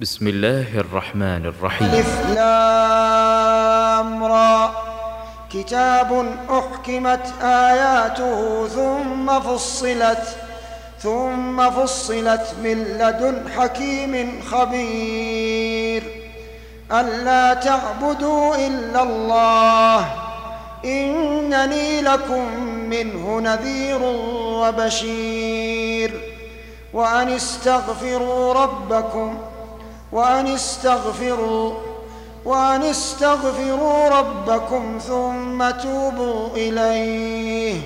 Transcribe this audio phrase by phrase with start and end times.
[0.00, 1.88] بسم الله الرحمن الرحيم.
[1.88, 4.70] ألف لام را.
[5.52, 10.36] كتاب أحكمت آياته ثم فصلت
[10.98, 16.02] ثم فصلت من لدن حكيم خبير.
[16.92, 20.08] ألا تعبدوا إلا الله
[20.84, 24.02] إنني لكم منه نذير
[24.42, 26.20] وبشير.
[26.92, 29.38] وأن استغفروا ربكم
[30.12, 31.74] وأن استغفروا
[32.44, 37.80] وأن استغفروا ربكم ثم توبوا إليه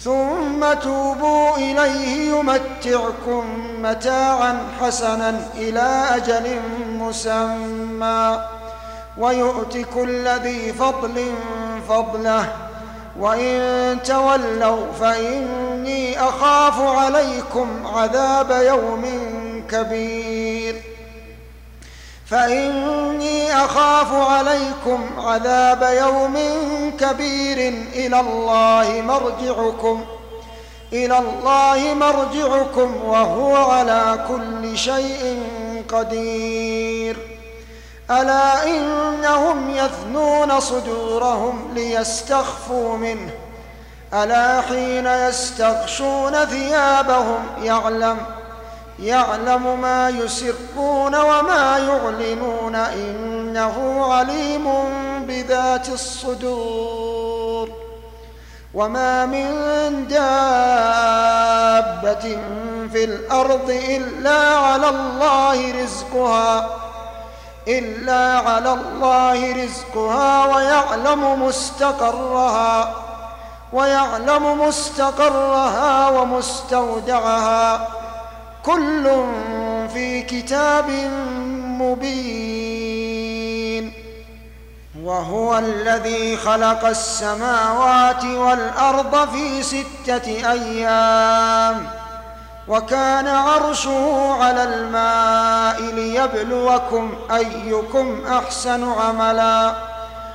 [0.00, 3.44] ثم توبوا إليه يمتعكم
[3.82, 8.40] متاعا حسنا إلى أجل مسمى
[9.18, 11.34] ويؤت كل ذي فضل
[11.88, 12.52] فضله
[13.18, 19.04] وإن تولوا فإني أخاف عليكم عذاب يوم
[19.70, 20.93] كبير.
[22.34, 26.36] فإني أخاف عليكم عذاب يوم
[27.00, 27.58] كبير
[27.94, 30.04] إلى الله مرجعكم
[30.92, 35.42] إلى الله مرجعكم وهو على كل شيء
[35.88, 37.16] قدير.
[38.10, 43.30] ألا إنهم يثنون صدورهم ليستخفوا منه
[44.14, 48.16] ألا حين يستغشون ثيابهم يعلم
[48.98, 54.68] يعلم ما يسرون وما يعلنون إنه عليم
[55.26, 57.68] بذات الصدور
[58.74, 59.48] وما من
[60.08, 60.24] دابة
[62.92, 66.70] في الأرض إلا على الله رزقها
[67.68, 72.94] إلا على الله رزقها ويعلم مستقرها
[73.72, 77.88] ويعلم مستقرها ومستودعها.
[78.64, 79.24] كل
[79.94, 80.90] في كتاب
[81.80, 83.04] مبين
[85.02, 91.86] وهو الذي خلق السماوات والأرض في ستة أيام
[92.68, 99.74] وكان عرشه على الماء ليبلوكم أيكم أحسن عملا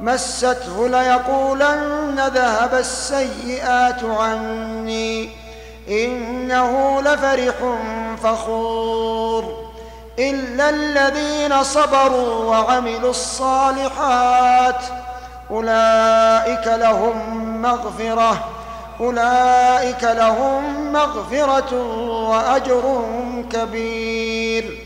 [0.00, 5.30] مسته ليقولن ذهب السيئات عني.
[5.88, 7.54] إنه لفرح
[8.22, 9.66] فخور.
[10.18, 14.80] إلا الذين صبروا وعملوا الصالحات.
[15.50, 18.48] أولئك لهم مغفرة.
[19.00, 21.74] أولئك لهم مغفرة
[22.30, 23.04] وأجر
[23.52, 24.85] كبير.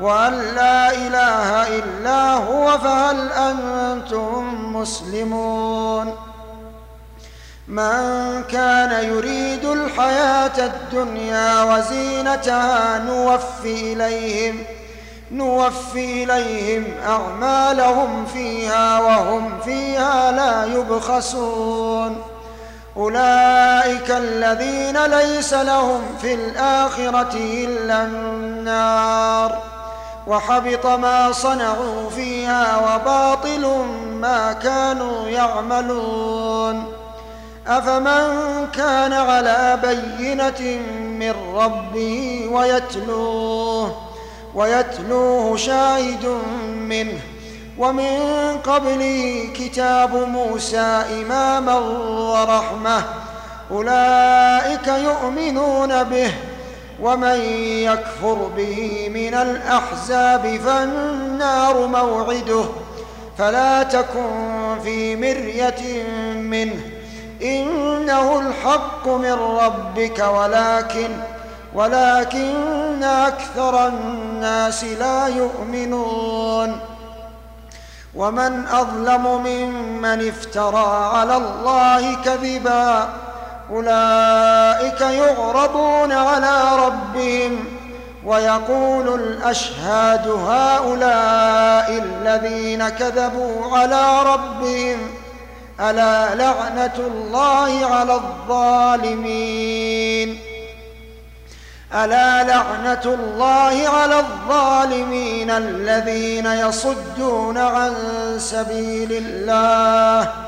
[0.00, 6.14] وأن لا إله إلا هو فهل أنتم مسلمون؟
[7.68, 14.64] من كان يريد الحياة الدنيا وزينتها نوفي إليهم
[15.32, 22.22] نوفي إليهم أعمالهم فيها وهم فيها لا يبخسون.
[22.96, 29.77] أولئك الذين ليس لهم في الآخرة إلا النار.
[30.28, 36.92] وحبط ما صنعوا فيها وباطل ما كانوا يعملون.
[37.66, 43.96] أفمن كان على بينة من ربه ويتلوه
[44.54, 46.38] ويتلوه شاهد
[46.78, 47.20] منه.
[47.78, 48.18] ومن
[48.64, 51.78] قبله كتاب موسى إماما
[52.32, 53.02] ورحمة
[53.70, 56.34] أولئك يؤمنون به.
[57.00, 62.64] ومن يكفر به من الأحزاب فالنار موعده.
[63.38, 64.30] فلا تكن
[64.82, 66.04] في مرية
[66.34, 66.80] منه.
[67.42, 71.08] إنه الحق من ربك ولكن
[71.74, 76.80] ولكن أكثر الناس لا يؤمنون.
[78.14, 83.08] ومن أظلم ممن افترى على الله كذبا.
[83.70, 87.64] أولئك يعرضون على ربهم
[88.24, 94.98] ويقول الأشهاد هؤلاء الذين كذبوا على ربهم
[95.80, 99.58] ألا لعنة الله على الظالمين
[101.94, 107.94] ألا لعنة الله على الظالمين الذين يصدون عن
[108.38, 110.47] سبيل الله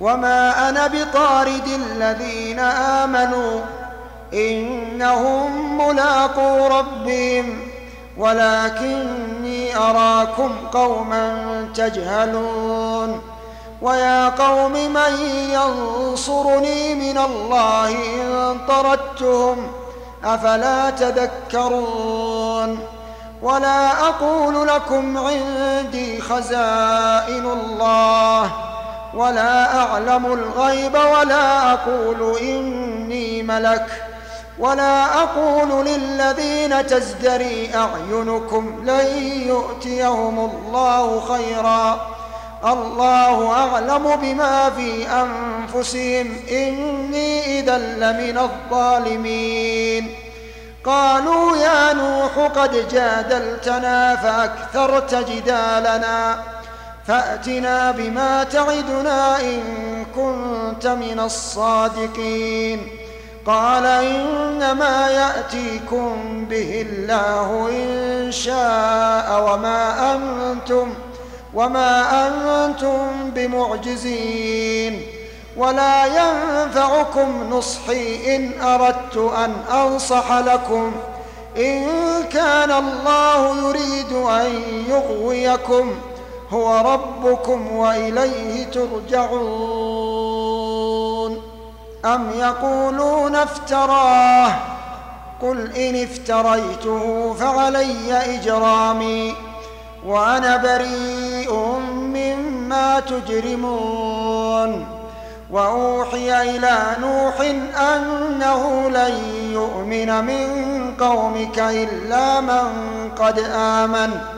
[0.00, 3.60] وما أنا بطارد الذين آمنوا
[4.34, 7.58] إنهم ملاقو ربهم
[8.18, 13.20] ولكني أراكم قوما تجهلون
[13.82, 19.66] ويا قوم من ينصرني من الله إن طردتهم
[20.24, 22.78] أفلا تذكرون
[23.42, 28.67] ولا أقول لكم عندي خزائن الله
[29.14, 33.86] ولا أعلم الغيب ولا أقول إني ملك
[34.58, 39.06] ولا أقول للذين تزدري أعينكم لن
[39.46, 42.06] يؤتيهم الله خيرا.
[42.64, 46.36] الله أعلم بما في أنفسهم.
[46.50, 50.14] إني إذا لمن الظالمين.
[50.84, 56.38] قالوا يا نوح قد جادلتنا فأكثرت جدالنا.
[57.08, 59.62] فأتنا بما تعدنا إن
[60.16, 62.88] كنت من الصادقين.
[63.46, 70.94] قال إنما يأتيكم به الله إن شاء وما أنتم
[71.54, 75.06] وما أنتم بمعجزين.
[75.56, 80.92] ولا ينفعكم نصحي إن أردت أن أنصح لكم.
[81.56, 81.86] إن
[82.32, 85.94] كان الله يريد أن يغويكم
[86.52, 89.48] هو ربكم وإليه ترجعون.
[92.04, 94.54] أم يقولون افتراه؟
[95.42, 99.34] قل إن افتريته فعلي إجرامي
[100.06, 101.54] وأنا بريء
[101.88, 104.86] مما تجرمون.
[105.50, 107.40] وأوحي إلى نوح
[107.80, 109.14] أنه لن
[109.52, 110.46] يؤمن من
[111.00, 112.70] قومك إلا من
[113.18, 114.37] قد آمن.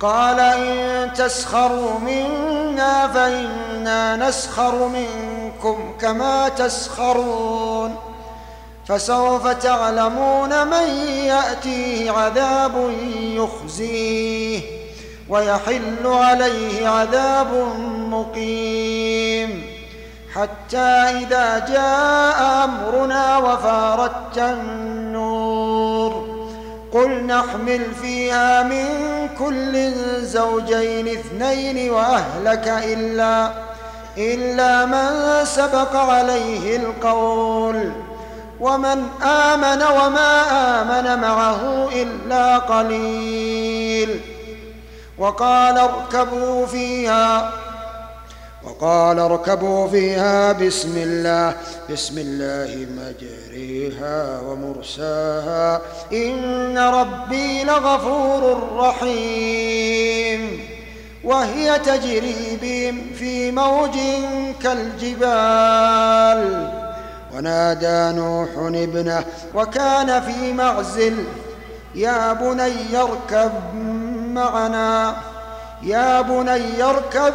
[0.00, 7.96] قال إن تسخروا منا فإنا نسخر منكم كما تسخرون
[8.86, 10.88] فسوف تعلمون من
[11.24, 12.90] يأتيه عذاب
[13.20, 14.60] يخزيه
[15.28, 17.54] ويحل عليه عذاب
[18.10, 19.62] مقيم
[20.34, 20.78] حتى
[21.22, 24.97] إذا جاء أمرنا وفارت النور
[26.92, 28.86] قل نحمل فيها من
[29.38, 29.92] كل
[30.22, 33.50] زوجين اثنين وأهلك إلا
[34.18, 37.92] إلا من سبق عليه القول.
[38.60, 40.42] ومن آمن وما
[40.80, 44.20] آمن معه إلا قليل.
[45.18, 47.52] وقال اركبوا فيها
[48.68, 51.54] وقال اركبوا فيها بسم الله.
[51.90, 55.80] بسم الله مجريها ومرساها.
[56.12, 60.60] إن ربي لغفور رحيم.
[61.24, 63.98] وهي تجري بهم في موج
[64.62, 66.42] كالجبال.
[67.34, 71.24] ونادى نوح ابنه وكان في معزل.
[71.94, 73.52] يا بني اركب
[74.34, 75.16] معنا.
[75.82, 77.34] يا بني اركب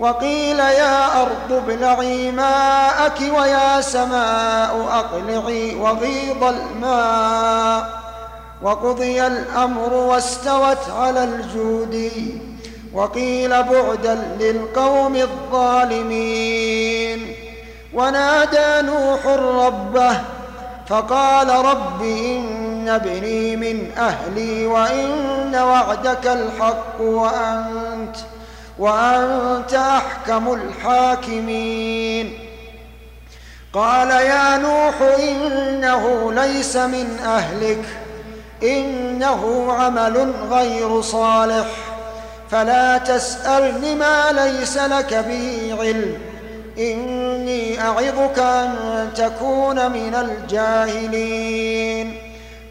[0.00, 8.00] وقيل يا أرض ابلعي ماءك ويا سماء أقلعي وغيض الماء
[8.62, 12.10] وقضي الأمر واستوت على الجود
[12.94, 15.16] وقيل بعدا للقوم
[15.96, 16.70] الظالمين
[17.94, 19.26] ونادى نوح
[19.66, 20.20] ربه
[20.86, 28.16] فقال رب إن ابني من أهلي وإن وعدك الحق وأنت
[28.80, 32.38] وأنت أحكم الحاكمين.
[33.72, 37.84] قال يا نوح إنه ليس من أهلك
[38.62, 41.66] إنه عمل غير صالح
[42.50, 46.18] فلا تسألن ما ليس لك به علم
[46.78, 52.19] إني أعظك أن تكون من الجاهلين.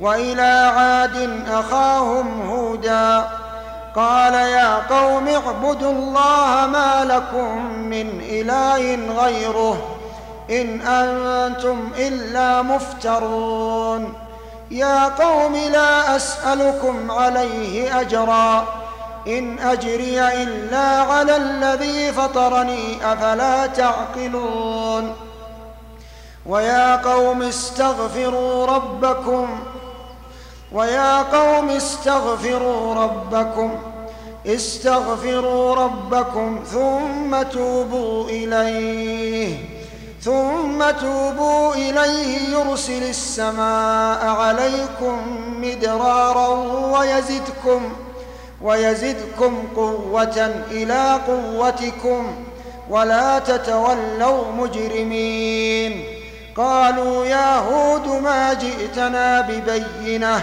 [0.00, 3.28] وإلى عاد أخاهم هودا.
[3.96, 9.96] قال يا قوم اعبدوا الله ما لكم من إله غيره
[10.50, 14.12] إن أنتم إلا مفترون.
[14.70, 18.64] يا قوم لا أسألكم عليه أجرا.
[19.26, 25.14] إن أجري إلا على الذي فطرني أفلا تعقلون.
[26.46, 29.58] ويا قوم استغفروا ربكم
[30.74, 33.70] ويا قوم استغفروا ربكم
[34.46, 39.56] استغفروا ربكم ثم توبوا إليه
[40.22, 45.18] ثم توبوا إليه يرسل السماء عليكم
[45.62, 46.48] مدرارا
[46.98, 47.92] ويزدكم
[48.62, 52.34] ويزدكم قوة إلى قوتكم
[52.90, 56.04] ولا تتولوا مجرمين.
[56.56, 60.42] قالوا يا هود ما جئتنا ببينة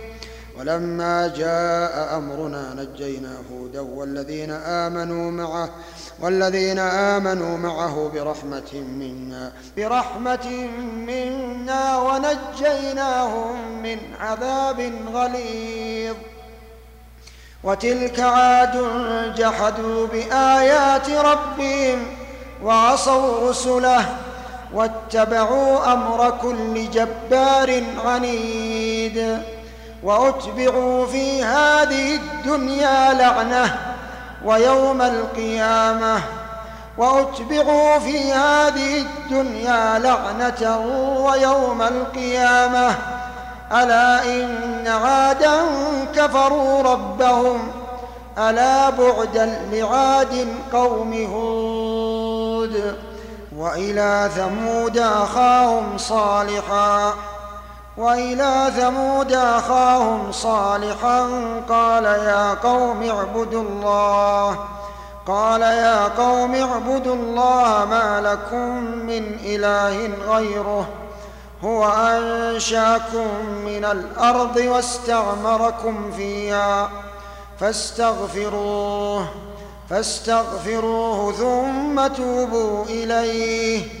[0.61, 5.69] ولما جاء أمرنا نجينا هودا والذين آمنوا معه
[6.19, 10.69] والذين آمنوا معه برحمة منا برحمة
[11.07, 16.15] منا ونجيناهم من عذاب غليظ.
[17.63, 18.75] وتلك عاد
[19.35, 22.05] جحدوا بآيات ربهم
[22.63, 24.05] وعصوا رسله
[24.73, 29.37] واتبعوا أمر كل جبار عنيد.
[30.03, 33.77] وأتبعوا في هذه الدنيا لعنةً
[34.45, 36.21] ويوم القيامة.
[36.97, 40.79] وأتبعوا في هذه الدنيا لعنة
[41.25, 42.95] ويوم القيامة.
[43.71, 45.61] ألا إن عادا
[46.15, 47.71] كفروا ربهم.
[48.37, 52.95] ألا بعدا لعاد قوم هود.
[53.57, 57.30] وإلى ثمود أخاهم صالحاً.
[58.01, 61.29] وإلى ثمود أخاهم صالحا
[61.69, 64.59] قال يا قوم اعبدوا الله.
[65.27, 70.87] قال يا قوم اعبدوا الله ما لكم من إله غيره.
[71.63, 73.27] هو أنشأكم
[73.65, 76.89] من الأرض واستعمركم فيها
[77.59, 79.25] فاستغفروه
[79.89, 84.00] فاستغفروه ثم توبوا إليه.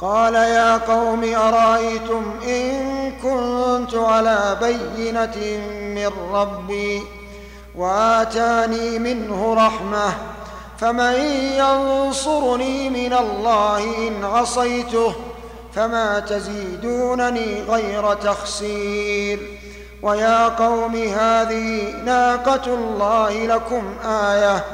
[0.00, 5.60] قال يا قوم أرأيتم إن كنت على بينة
[5.94, 7.02] من ربي
[7.76, 10.12] وآتاني منه رحمة
[10.78, 11.14] فمن
[11.58, 15.14] ينصرني من الله إن عصيته
[15.74, 19.58] فما تزيدونني غير تخسير
[20.02, 24.64] ويا قوم هذه ناقة الله لكم آية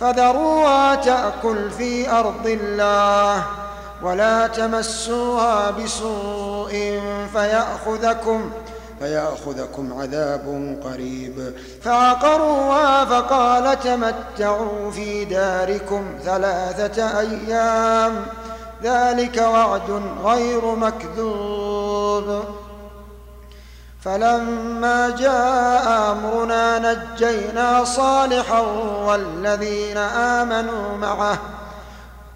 [0.00, 3.61] فذروها تأكل في أرض الله
[4.02, 7.00] ولا تمسوها بسوء
[7.32, 8.50] فيأخذكم
[8.98, 11.54] فيأخذكم عذاب قريب.
[11.82, 18.26] فعقروها فقال تمتعوا في داركم ثلاثة أيام
[18.82, 22.44] ذلك وعد غير مكذوب.
[24.04, 28.60] فلما جاء أمرنا نجينا صالحا
[29.06, 31.38] والذين آمنوا معه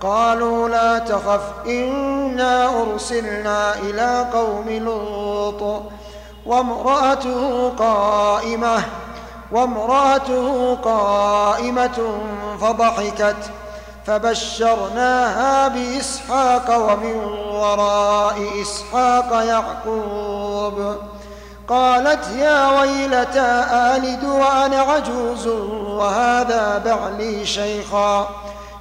[0.00, 5.82] قالوا لا تخف إنا أرسلنا إلى قوم لوط
[6.46, 8.82] وامرأته قائمة
[9.52, 12.18] وامرأته قائمة
[12.60, 13.36] فضحكت
[14.06, 17.14] فبشرناها بإسحاق ومن
[17.54, 20.96] وراء إسحاق يعقوب.
[21.68, 25.46] قالت يا ويلتى آلد وأنا عجوز
[25.86, 28.28] وهذا بعلي شيخا.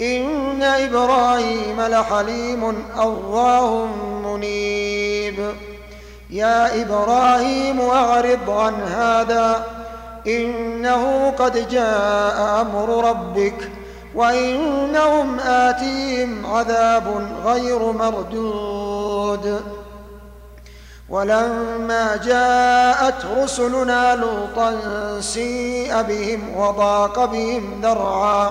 [0.00, 3.86] إن إبراهيم لحليم اواه
[4.24, 5.54] منيب.
[6.30, 9.66] يا إبراهيم أعرض عن هذا
[10.26, 13.70] إنه قد جاء أمر ربك
[14.14, 19.60] وإنهم آتيهم عذاب غير مردود.
[21.08, 24.76] ولما جاءت رسلنا لوطا
[25.20, 28.50] سيء بهم وضاق بهم ذرعا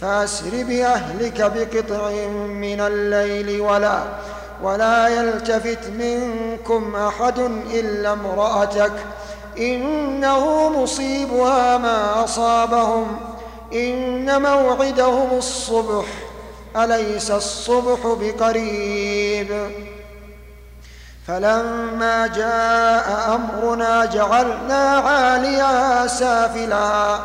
[0.00, 2.10] فأسر بأهلك بقطع
[2.48, 4.02] من الليل ولا
[4.62, 7.38] ولا يلتفت منكم أحد
[7.74, 8.92] إلا امرأتك
[9.58, 13.16] إنه مصيبها ما أصابهم
[13.72, 16.04] إن موعدهم الصبح
[16.76, 19.70] أليس الصبح بقريب
[21.26, 27.24] فلما جاء أمرنا جعلنا عاليها سافلها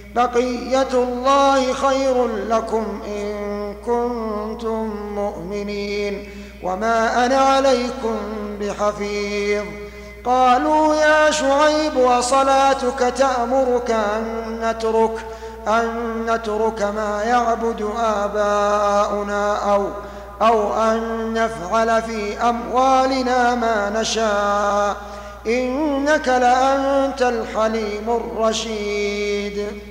[0.15, 6.29] بقية الله خير لكم إن كنتم مؤمنين
[6.63, 8.15] وما أنا عليكم
[8.59, 9.63] بحفيظ.
[10.25, 15.25] قالوا يا شعيب وصلاتك تأمرك أن نترك
[15.67, 15.89] أن
[16.25, 19.87] نترك ما يعبد آباؤنا أو
[20.41, 24.95] أو أن نفعل في أموالنا ما نشاء.
[25.47, 29.90] إنك لأنت الحليم الرشيد.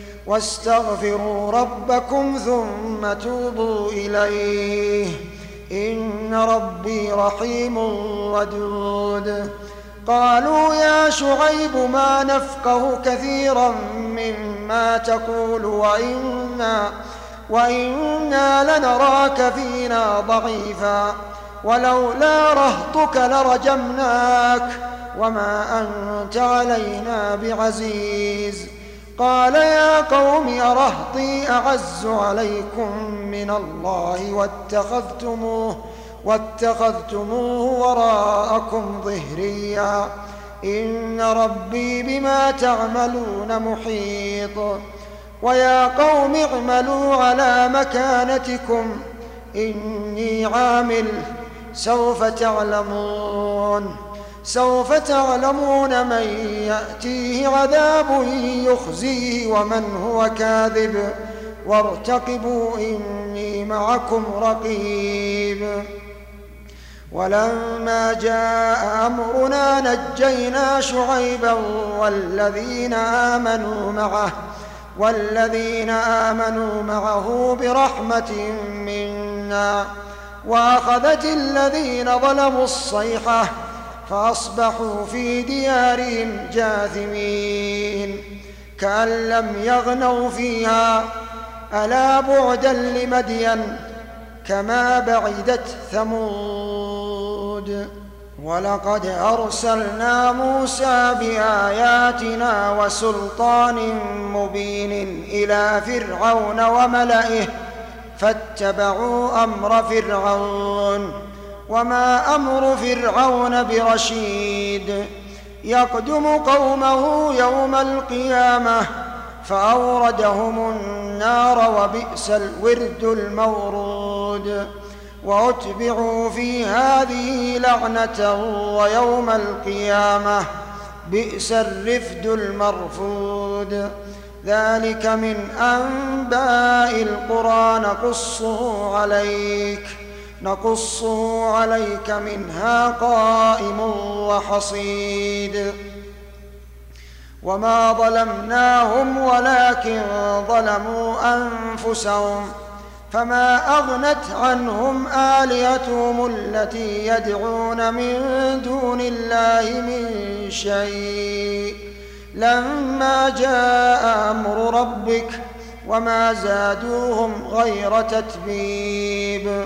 [0.27, 5.07] واستغفروا ربكم ثم توبوا إليه.
[5.71, 7.77] إن ربي رحيم
[8.33, 9.51] ودود.
[10.07, 16.91] قالوا يا شعيب ما نفقه كثيرا مما تقول وإنا
[17.49, 21.15] وإنا لنراك فينا ضعيفا.
[21.63, 24.69] ولولا رهطك لرجمناك.
[25.19, 28.80] وما أنت علينا بعزيز.
[29.21, 35.77] قال يا قوم أرهطي أعز عليكم من الله واتخذتموه
[36.25, 40.09] واتخذتموه وراءكم ظهريا.
[40.63, 44.57] إن ربي بما تعملون محيط.
[45.41, 49.01] ويا قوم اعملوا على مكانتكم
[49.55, 51.05] إني عامل
[51.73, 53.95] سوف تعلمون.
[54.43, 56.23] سوف تعلمون من
[56.67, 61.13] يأتيه عذاب يخزيه ومن هو كاذب.
[61.65, 65.83] وارتقبوا إني معكم رقيب.
[67.11, 71.57] ولما جاء أمرنا نجينا شعيبا
[71.99, 74.31] والذين آمنوا معه
[74.97, 78.31] والذين آمنوا معه برحمة
[78.85, 79.85] منا.
[80.47, 83.45] وأخذت الذين ظلموا الصيحة
[84.11, 88.23] فأصبحوا في ديارهم جاثمين
[88.79, 91.03] كأن لم يغنوا فيها
[91.73, 93.77] ألا بعدا لمدين
[94.47, 97.87] كما بعدت ثمود
[98.43, 103.99] ولقد أرسلنا موسى بآياتنا وسلطان
[104.33, 107.47] مبين إلى فرعون وملئه
[108.17, 111.30] فاتبعوا أمر فرعون
[111.71, 115.05] وما أمر فرعون برشيد
[115.63, 118.81] يقدم قومه يوم القيامة
[119.45, 124.67] فأوردهم النار وبئس الورد المورود
[125.23, 128.33] وأتبعوا في هذه لعنة
[128.77, 130.45] ويوم القيامة
[131.07, 133.91] بئس الرفد المرفود
[134.45, 140.00] ذلك من أنباء القرى نقصه عليك
[140.43, 143.79] نقصه عليك منها قائم
[144.27, 145.73] وحصيد.
[147.43, 150.01] وما ظلمناهم ولكن
[150.47, 152.51] ظلموا أنفسهم
[153.11, 158.15] فما أغنت عنهم آلهتهم التي يدعون من
[158.61, 160.05] دون الله من
[160.51, 161.75] شيء.
[162.35, 165.29] لما جاء أمر ربك
[165.87, 169.65] وما زادوهم غير تتبيب.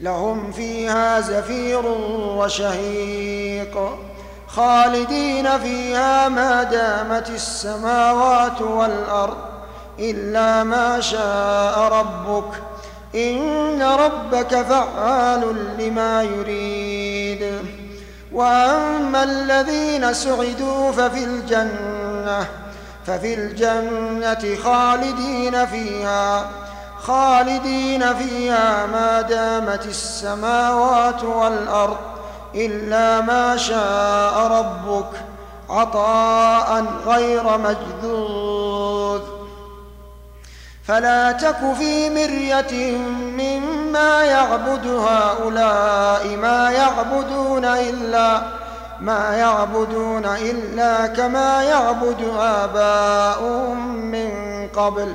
[0.00, 1.86] لهم فيها زفير
[2.36, 3.98] وشهيق
[4.46, 9.36] خالدين فيها ما دامت السماوات والأرض
[9.98, 12.62] إلا ما شاء ربك
[13.14, 17.52] إن ربك فعال لما يريد.
[18.32, 22.46] وأما الذين سعدوا ففي الجنة
[23.06, 26.50] ففي الجنة خالدين فيها
[27.06, 31.96] خالدين فيها ما دامت السماوات والأرض
[32.54, 35.10] إلا ما شاء ربك
[35.70, 39.20] عطاء غير مجذوذ.
[40.84, 48.42] فلا تك في مرية مما يعبد هؤلاء ما يعبدون إلا
[49.00, 54.30] ما يعبدون إلا كما يعبد آباؤهم من
[54.76, 55.14] قبل.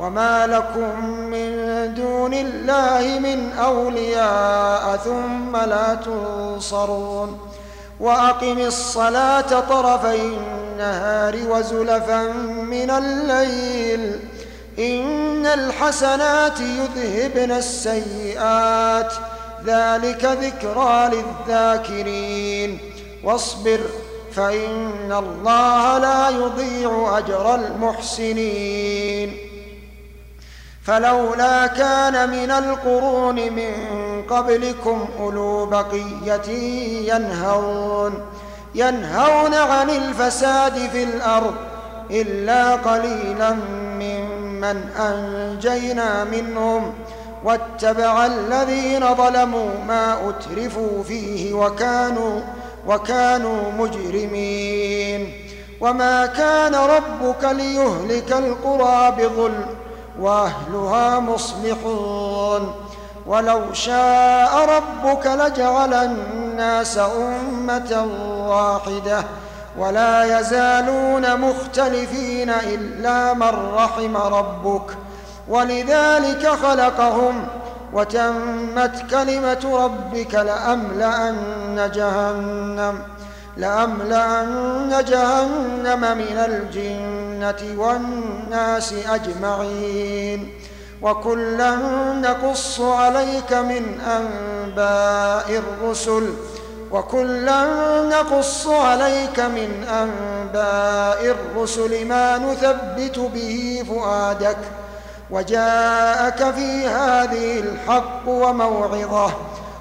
[0.00, 1.50] وما لكم من
[1.94, 7.38] دون الله من أولياء ثم لا تنصرون
[8.00, 12.22] وأقم الصلاة طرفي النهار وزلفا
[12.62, 14.20] من الليل
[14.78, 19.12] إن الحسنات يذهبن السيئات
[19.64, 22.78] ذلك ذكرى للذاكرين
[23.24, 23.80] واصبر
[24.32, 29.47] فإن الله لا يضيع أجر المحسنين
[30.88, 33.72] فلولا كان من القرون من
[34.30, 36.48] قبلكم أولو بقية
[37.14, 38.14] ينهون
[38.74, 41.54] ينهون عن الفساد في الأرض
[42.10, 43.52] إلا قليلا
[44.00, 46.94] ممن أنجينا منهم
[47.44, 52.40] واتبع الذين ظلموا ما أترفوا فيه وكانوا
[52.86, 55.32] وكانوا مجرمين
[55.80, 59.77] وما كان ربك ليهلك القرى بظلم
[60.18, 62.74] وأهلها مصلحون
[63.26, 68.06] ولو شاء ربك لجعل الناس أمة
[68.48, 69.24] واحدة
[69.78, 74.96] ولا يزالون مختلفين إلا من رحم ربك
[75.48, 77.46] ولذلك خلقهم
[77.92, 83.02] وتمت كلمة ربك لأملأن جهنم
[83.58, 90.52] لأملأن جهنم من الجنة والناس أجمعين
[91.02, 91.76] وكلا
[92.14, 96.30] نقص عليك من أنباء الرسل
[96.90, 97.64] وكلا
[98.08, 104.56] نقص عليك من أنباء الرسل ما نثبت به فؤادك
[105.30, 109.32] وجاءك في هذه الحق وموعظة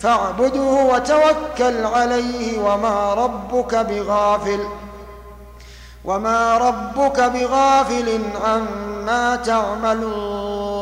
[0.00, 4.60] فاعبده وتوكل عليه وما ربك بغافل
[6.04, 10.78] وما ربك بغافل عما تعملون.